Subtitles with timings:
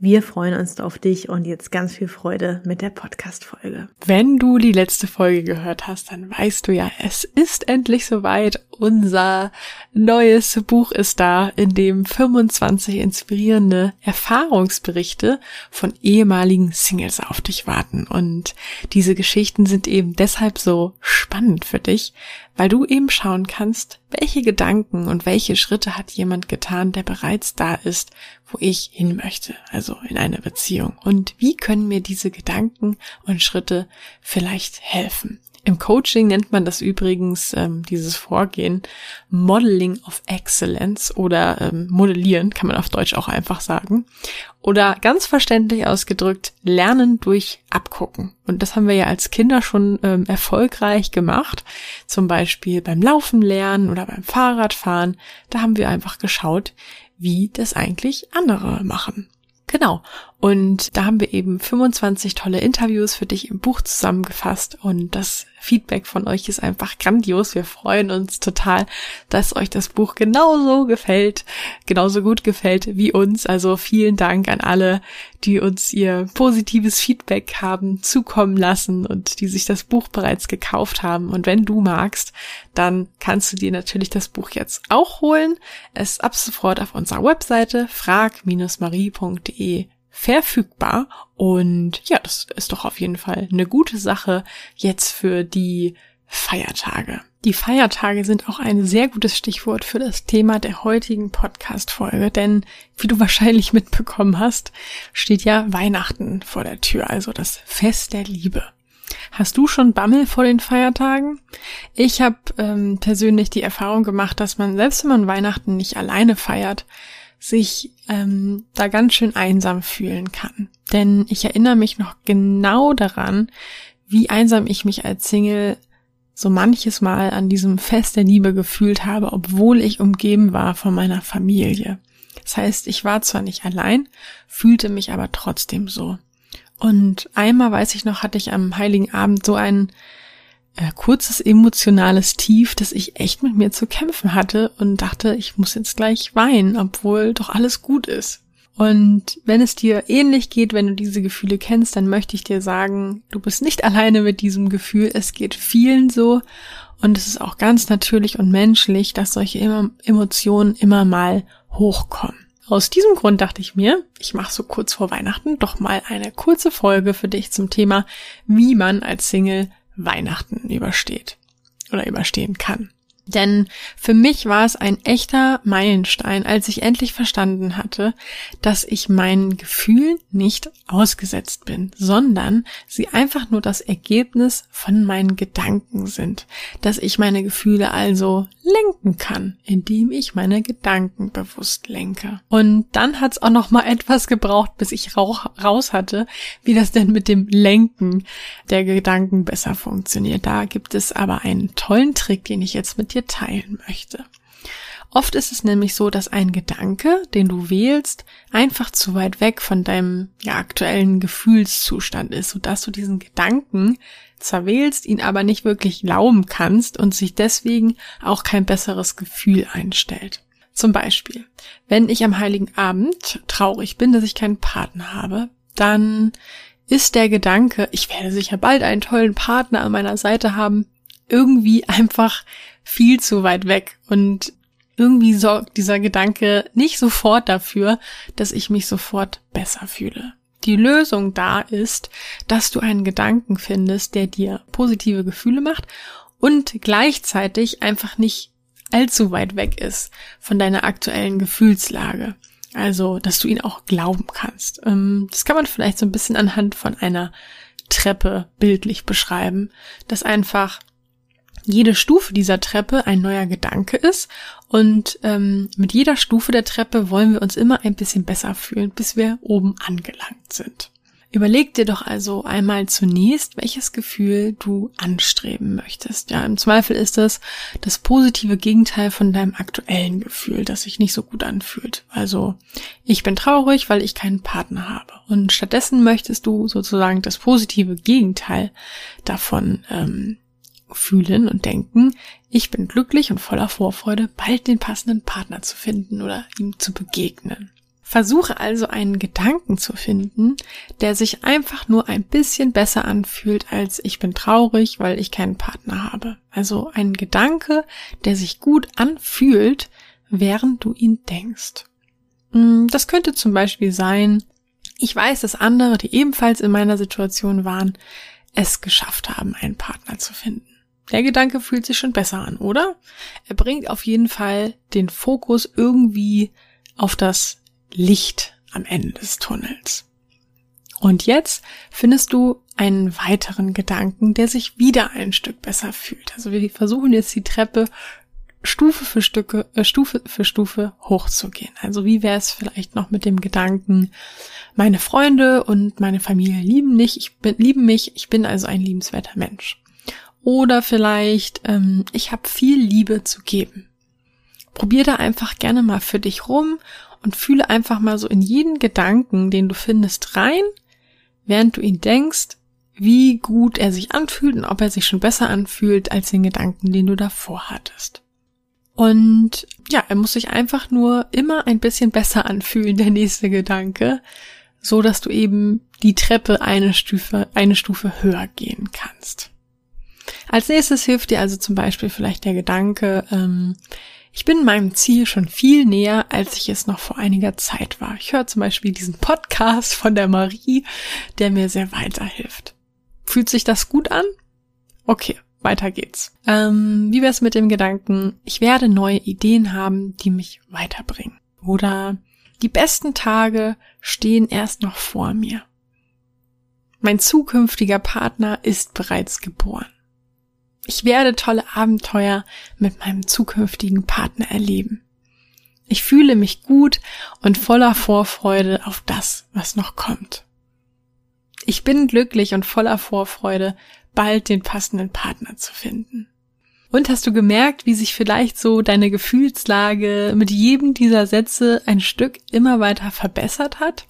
[0.00, 3.88] Wir freuen uns auf dich und jetzt ganz viel Freude mit der Podcast-Folge.
[4.06, 8.64] Wenn du die letzte Folge gehört hast, dann weißt du ja, es ist endlich soweit.
[8.70, 9.50] Unser
[9.92, 18.06] neues Buch ist da, in dem 25 inspirierende Erfahrungsberichte von ehemaligen Singles auf dich warten.
[18.06, 18.54] Und
[18.92, 22.12] diese Geschichten sind eben deshalb so spannend für dich,
[22.58, 27.54] weil du eben schauen kannst, welche Gedanken und welche Schritte hat jemand getan, der bereits
[27.54, 28.10] da ist,
[28.48, 30.98] wo ich hin möchte, also in einer Beziehung.
[31.04, 33.88] Und wie können mir diese Gedanken und Schritte
[34.20, 35.40] vielleicht helfen?
[35.68, 38.80] Im Coaching nennt man das übrigens, ähm, dieses Vorgehen,
[39.28, 44.06] Modeling of Excellence oder ähm, Modellieren, kann man auf Deutsch auch einfach sagen.
[44.62, 48.32] Oder ganz verständlich ausgedrückt, Lernen durch Abgucken.
[48.46, 51.64] Und das haben wir ja als Kinder schon ähm, erfolgreich gemacht.
[52.06, 55.18] Zum Beispiel beim Laufen lernen oder beim Fahrradfahren.
[55.50, 56.72] Da haben wir einfach geschaut,
[57.18, 59.28] wie das eigentlich andere machen.
[59.66, 60.02] Genau.
[60.40, 65.46] Und da haben wir eben 25 tolle Interviews für dich im Buch zusammengefasst und das
[65.58, 67.56] Feedback von euch ist einfach grandios.
[67.56, 68.86] Wir freuen uns total,
[69.28, 71.44] dass euch das Buch genauso gefällt,
[71.86, 73.46] genauso gut gefällt wie uns.
[73.46, 75.02] Also vielen Dank an alle,
[75.42, 81.02] die uns ihr positives Feedback haben zukommen lassen und die sich das Buch bereits gekauft
[81.02, 81.30] haben.
[81.30, 82.32] Und wenn du magst,
[82.74, 85.56] dann kannst du dir natürlich das Buch jetzt auch holen.
[85.94, 91.08] Es ab sofort auf unserer Webseite frag-marie.de verfügbar.
[91.36, 94.42] Und ja, das ist doch auf jeden Fall eine gute Sache
[94.74, 95.94] jetzt für die
[96.26, 97.20] Feiertage.
[97.44, 102.66] Die Feiertage sind auch ein sehr gutes Stichwort für das Thema der heutigen Podcast-Folge, denn
[102.96, 104.72] wie du wahrscheinlich mitbekommen hast,
[105.12, 108.64] steht ja Weihnachten vor der Tür, also das Fest der Liebe.
[109.30, 111.40] Hast du schon Bammel vor den Feiertagen?
[111.94, 116.34] Ich habe ähm, persönlich die Erfahrung gemacht, dass man, selbst wenn man Weihnachten nicht alleine
[116.34, 116.86] feiert,
[117.38, 120.68] sich ähm, da ganz schön einsam fühlen kann.
[120.92, 123.50] Denn ich erinnere mich noch genau daran,
[124.08, 125.76] wie einsam ich mich als Single
[126.34, 130.94] so manches Mal an diesem Fest der Liebe gefühlt habe, obwohl ich umgeben war von
[130.94, 131.98] meiner Familie.
[132.42, 134.08] Das heißt, ich war zwar nicht allein,
[134.46, 136.16] fühlte mich aber trotzdem so.
[136.78, 139.90] Und einmal weiß ich noch, hatte ich am heiligen Abend so einen
[140.78, 145.58] äh, kurzes emotionales Tief, dass ich echt mit mir zu kämpfen hatte und dachte, ich
[145.58, 148.42] muss jetzt gleich weinen, obwohl doch alles gut ist.
[148.76, 152.62] Und wenn es dir ähnlich geht, wenn du diese Gefühle kennst, dann möchte ich dir
[152.62, 155.10] sagen, du bist nicht alleine mit diesem Gefühl.
[155.12, 156.42] Es geht vielen so.
[157.00, 159.58] Und es ist auch ganz natürlich und menschlich, dass solche
[160.04, 162.46] Emotionen immer mal hochkommen.
[162.68, 166.30] Aus diesem Grund dachte ich mir, ich mache so kurz vor Weihnachten doch mal eine
[166.30, 168.06] kurze Folge für dich zum Thema,
[168.46, 171.36] wie man als Single Weihnachten übersteht
[171.92, 172.90] oder überstehen kann.
[173.28, 178.14] Denn für mich war es ein echter Meilenstein, als ich endlich verstanden hatte,
[178.62, 185.36] dass ich meinen Gefühlen nicht ausgesetzt bin, sondern sie einfach nur das Ergebnis von meinen
[185.36, 186.46] Gedanken sind.
[186.80, 192.40] Dass ich meine Gefühle also lenken kann, indem ich meine Gedanken bewusst lenke.
[192.48, 196.26] Und dann hat es auch noch mal etwas gebraucht, bis ich raus hatte,
[196.62, 198.24] wie das denn mit dem Lenken
[198.70, 200.46] der Gedanken besser funktioniert.
[200.46, 204.24] Da gibt es aber einen tollen Trick, den ich jetzt mit dir dir teilen möchte.
[205.10, 209.62] Oft ist es nämlich so, dass ein Gedanke, den du wählst, einfach zu weit weg
[209.62, 213.98] von deinem ja, aktuellen Gefühlszustand ist, sodass du diesen Gedanken
[214.38, 219.66] zwar wählst, ihn aber nicht wirklich glauben kannst und sich deswegen auch kein besseres Gefühl
[219.72, 220.42] einstellt.
[220.74, 221.44] Zum Beispiel,
[221.88, 226.32] wenn ich am heiligen Abend traurig bin, dass ich keinen Partner habe, dann
[226.86, 230.86] ist der Gedanke, ich werde sicher bald einen tollen Partner an meiner Seite haben,
[231.28, 232.44] irgendwie einfach
[232.88, 234.54] viel zu weit weg und
[234.96, 238.00] irgendwie sorgt dieser Gedanke nicht sofort dafür,
[238.34, 240.32] dass ich mich sofort besser fühle.
[240.64, 242.08] Die Lösung da ist,
[242.46, 245.86] dass du einen Gedanken findest, der dir positive Gefühle macht
[246.40, 248.52] und gleichzeitig einfach nicht
[248.90, 252.36] allzu weit weg ist von deiner aktuellen Gefühlslage.
[252.72, 254.80] Also, dass du ihn auch glauben kannst.
[254.86, 257.32] Ähm, das kann man vielleicht so ein bisschen anhand von einer
[257.90, 259.70] Treppe bildlich beschreiben,
[260.06, 260.80] dass einfach
[261.68, 264.28] jede Stufe dieser Treppe ein neuer Gedanke ist
[264.68, 268.90] und ähm, mit jeder Stufe der Treppe wollen wir uns immer ein bisschen besser fühlen,
[268.90, 270.90] bis wir oben angelangt sind.
[271.30, 276.30] Überleg dir doch also einmal zunächst, welches Gefühl du anstreben möchtest.
[276.30, 277.40] Ja, im Zweifel ist das
[277.82, 282.04] das positive Gegenteil von deinem aktuellen Gefühl, das sich nicht so gut anfühlt.
[282.08, 282.54] Also,
[283.04, 285.12] ich bin traurig, weil ich keinen Partner habe.
[285.28, 288.72] Und stattdessen möchtest du sozusagen das positive Gegenteil
[289.26, 290.38] davon ähm,
[290.90, 292.14] fühlen und denken,
[292.50, 296.92] ich bin glücklich und voller Vorfreude, bald den passenden Partner zu finden oder ihm zu
[296.92, 297.70] begegnen.
[298.02, 300.56] Versuche also einen Gedanken zu finden,
[301.02, 305.56] der sich einfach nur ein bisschen besser anfühlt als ich bin traurig, weil ich keinen
[305.56, 306.38] Partner habe.
[306.50, 307.84] Also ein Gedanke,
[308.24, 309.90] der sich gut anfühlt,
[310.30, 311.84] während du ihn denkst.
[312.52, 314.42] Hm, das könnte zum Beispiel sein,
[314.96, 317.96] ich weiß, dass andere, die ebenfalls in meiner Situation waren,
[318.54, 320.77] es geschafft haben, einen Partner zu finden.
[321.10, 322.96] Der Gedanke fühlt sich schon besser an, oder?
[323.46, 326.52] Er bringt auf jeden Fall den Fokus irgendwie
[326.96, 327.62] auf das
[327.92, 330.04] Licht am Ende des Tunnels.
[331.00, 336.32] Und jetzt findest du einen weiteren Gedanken, der sich wieder ein Stück besser fühlt.
[336.34, 337.86] Also wir versuchen jetzt die Treppe
[338.62, 341.72] Stufe für Stücke, äh, Stufe für Stufe hochzugehen.
[341.80, 344.10] Also wie wäre es vielleicht noch mit dem Gedanken,
[344.74, 348.80] meine Freunde und meine Familie lieben mich, ich bin, lieben mich, ich bin also ein
[348.80, 349.80] liebenswerter Mensch.
[350.48, 353.86] Oder vielleicht, ähm, ich habe viel Liebe zu geben.
[354.72, 356.78] Probier da einfach gerne mal für dich rum
[357.22, 360.62] und fühle einfach mal so in jeden Gedanken, den du findest, rein,
[361.44, 362.56] während du ihn denkst,
[362.94, 366.92] wie gut er sich anfühlt und ob er sich schon besser anfühlt als den Gedanken,
[366.92, 368.22] den du davor hattest.
[368.94, 374.22] Und ja, er muss sich einfach nur immer ein bisschen besser anfühlen, der nächste Gedanke,
[374.80, 379.50] so dass du eben die Treppe eine Stufe, eine Stufe höher gehen kannst.
[380.48, 383.76] Als nächstes hilft dir also zum Beispiel vielleicht der Gedanke, ähm,
[384.32, 388.14] ich bin meinem Ziel schon viel näher, als ich es noch vor einiger Zeit war.
[388.20, 390.84] Ich höre zum Beispiel diesen Podcast von der Marie,
[391.38, 392.74] der mir sehr weiterhilft.
[393.24, 394.24] Fühlt sich das gut an?
[395.06, 396.32] Okay, weiter geht's.
[396.46, 401.40] Ähm, wie wär's mit dem Gedanken, ich werde neue Ideen haben, die mich weiterbringen?
[401.62, 402.16] Oder
[402.62, 405.62] die besten Tage stehen erst noch vor mir.
[407.00, 409.86] Mein zukünftiger Partner ist bereits geboren.
[410.90, 412.46] Ich werde tolle Abenteuer
[412.78, 415.02] mit meinem zukünftigen Partner erleben.
[415.86, 417.02] Ich fühle mich gut
[417.42, 420.46] und voller Vorfreude auf das, was noch kommt.
[421.66, 423.76] Ich bin glücklich und voller Vorfreude,
[424.14, 426.26] bald den passenden Partner zu finden.
[426.90, 432.00] Und hast du gemerkt, wie sich vielleicht so deine Gefühlslage mit jedem dieser Sätze ein
[432.00, 434.06] Stück immer weiter verbessert hat?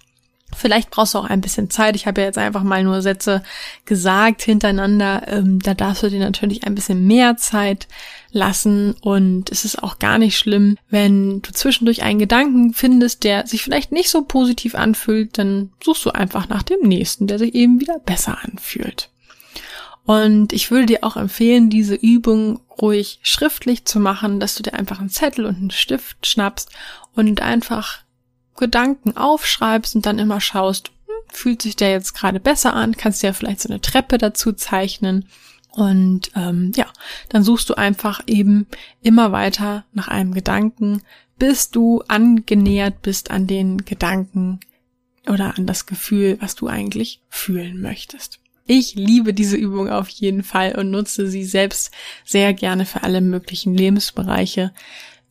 [0.57, 1.95] Vielleicht brauchst du auch ein bisschen Zeit.
[1.95, 3.43] Ich habe ja jetzt einfach mal nur Sätze
[3.85, 5.29] gesagt hintereinander.
[5.29, 7.87] Ähm, da darfst du dir natürlich ein bisschen mehr Zeit
[8.31, 8.95] lassen.
[9.01, 13.63] Und es ist auch gar nicht schlimm, wenn du zwischendurch einen Gedanken findest, der sich
[13.63, 17.81] vielleicht nicht so positiv anfühlt, dann suchst du einfach nach dem nächsten, der sich eben
[17.81, 19.11] wieder besser anfühlt.
[20.09, 24.73] Und ich würde dir auch empfehlen, diese Übung ruhig schriftlich zu machen, dass du dir
[24.73, 26.71] einfach einen Zettel und einen Stift schnappst
[27.15, 27.99] und einfach
[28.59, 33.23] Gedanken aufschreibst und dann immer schaust, hm, fühlt sich der jetzt gerade besser an, kannst
[33.23, 35.27] dir ja vielleicht so eine Treppe dazu zeichnen.
[35.71, 36.87] Und ähm, ja,
[37.29, 38.67] dann suchst du einfach eben
[39.01, 41.03] immer weiter nach einem Gedanken,
[41.39, 44.61] bis du angenähert bist an den Gedanken
[45.29, 48.41] oder an das Gefühl, was du eigentlich fühlen möchtest.
[48.67, 51.91] Ich liebe diese Übung auf jeden Fall und nutze sie selbst
[52.25, 54.75] sehr gerne für alle möglichen Lebensbereiche,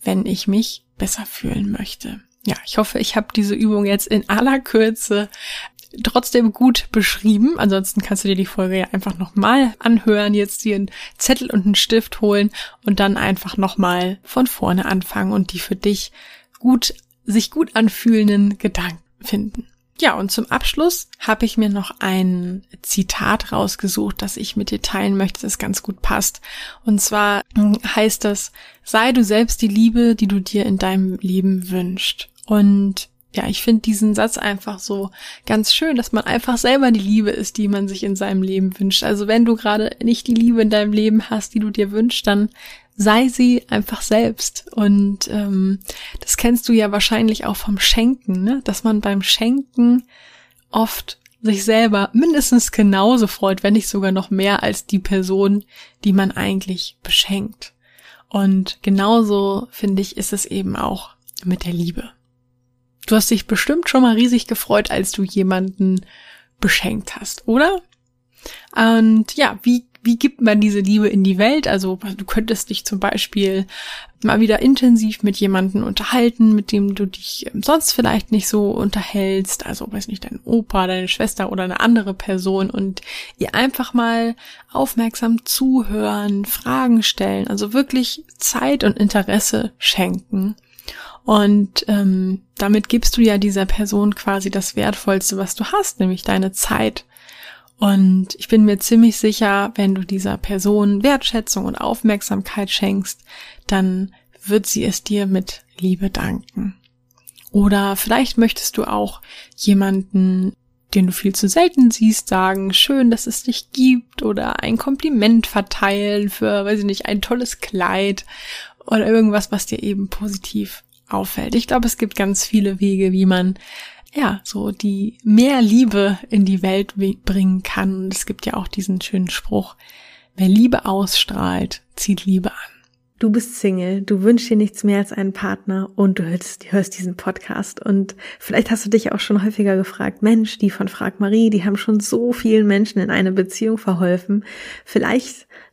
[0.02, 2.22] wenn ich mich besser fühlen möchte.
[2.48, 5.28] Ja, ich hoffe, ich habe diese Übung jetzt in aller Kürze
[6.02, 7.60] trotzdem gut beschrieben.
[7.60, 11.66] Ansonsten kannst du dir die Folge ja einfach nochmal anhören, jetzt dir einen Zettel und
[11.66, 12.52] einen Stift holen
[12.86, 16.14] und dann einfach nochmal von vorne anfangen und die für dich
[16.58, 16.94] gut,
[17.26, 19.68] sich gut anfühlenden Gedanken finden.
[20.00, 24.82] Ja, und zum Abschluss habe ich mir noch ein Zitat rausgesucht, das ich mit dir
[24.82, 26.40] teilen möchte, das ganz gut passt.
[26.86, 28.54] Und zwar heißt das,
[28.86, 32.30] sei du selbst die Liebe, die du dir in deinem Leben wünschst.
[32.48, 35.12] Und ja, ich finde diesen Satz einfach so
[35.46, 38.78] ganz schön, dass man einfach selber die Liebe ist, die man sich in seinem Leben
[38.80, 39.04] wünscht.
[39.04, 42.26] Also wenn du gerade nicht die Liebe in deinem Leben hast, die du dir wünschst,
[42.26, 42.50] dann
[42.96, 44.66] sei sie einfach selbst.
[44.74, 45.80] Und ähm,
[46.22, 48.62] das kennst du ja wahrscheinlich auch vom Schenken, ne?
[48.64, 50.04] dass man beim Schenken
[50.72, 55.64] oft sich selber mindestens genauso freut, wenn nicht sogar noch mehr als die Person,
[56.04, 57.74] die man eigentlich beschenkt.
[58.30, 61.12] Und genauso finde ich, ist es eben auch
[61.44, 62.17] mit der Liebe.
[63.08, 66.06] Du hast dich bestimmt schon mal riesig gefreut, als du jemanden
[66.60, 67.82] beschenkt hast, oder?
[68.76, 71.68] Und ja, wie wie gibt man diese Liebe in die Welt?
[71.68, 73.68] Also du könntest dich zum Beispiel
[74.24, 78.72] mal wieder intensiv mit jemandem unterhalten, mit dem du dich ähm, sonst vielleicht nicht so
[78.72, 79.66] unterhältst.
[79.66, 83.02] Also weiß nicht, dein Opa, deine Schwester oder eine andere Person und
[83.38, 84.36] ihr einfach mal
[84.72, 90.56] aufmerksam zuhören, Fragen stellen, also wirklich Zeit und Interesse schenken.
[91.28, 96.24] Und ähm, damit gibst du ja dieser Person quasi das Wertvollste, was du hast, nämlich
[96.24, 97.04] deine Zeit.
[97.78, 103.26] Und ich bin mir ziemlich sicher, wenn du dieser Person Wertschätzung und Aufmerksamkeit schenkst,
[103.68, 104.16] dann
[104.46, 106.78] wird sie es dir mit Liebe danken.
[107.52, 109.22] Oder vielleicht möchtest du auch
[109.58, 110.54] jemanden,
[110.94, 115.46] den du viel zu selten siehst, sagen, schön, dass es dich gibt oder ein Kompliment
[115.46, 118.26] verteilen für, weiß ich nicht, ein tolles Kleid
[118.86, 121.56] oder irgendwas, was dir eben positiv auffällt.
[121.56, 123.56] Ich glaube, es gibt ganz viele Wege, wie man
[124.14, 126.96] ja, so die mehr Liebe in die Welt
[127.26, 128.06] bringen kann.
[128.06, 129.76] Und es gibt ja auch diesen schönen Spruch,
[130.36, 132.78] wer Liebe ausstrahlt, zieht Liebe an.
[133.20, 137.00] Du bist Single, du wünschst dir nichts mehr als einen Partner und du hörst, hörst
[137.00, 137.84] diesen Podcast.
[137.84, 141.66] Und vielleicht hast du dich auch schon häufiger gefragt, Mensch, die von Frag Marie, die
[141.66, 144.46] haben schon so vielen Menschen in eine Beziehung verholfen.
[144.86, 145.48] Vielleicht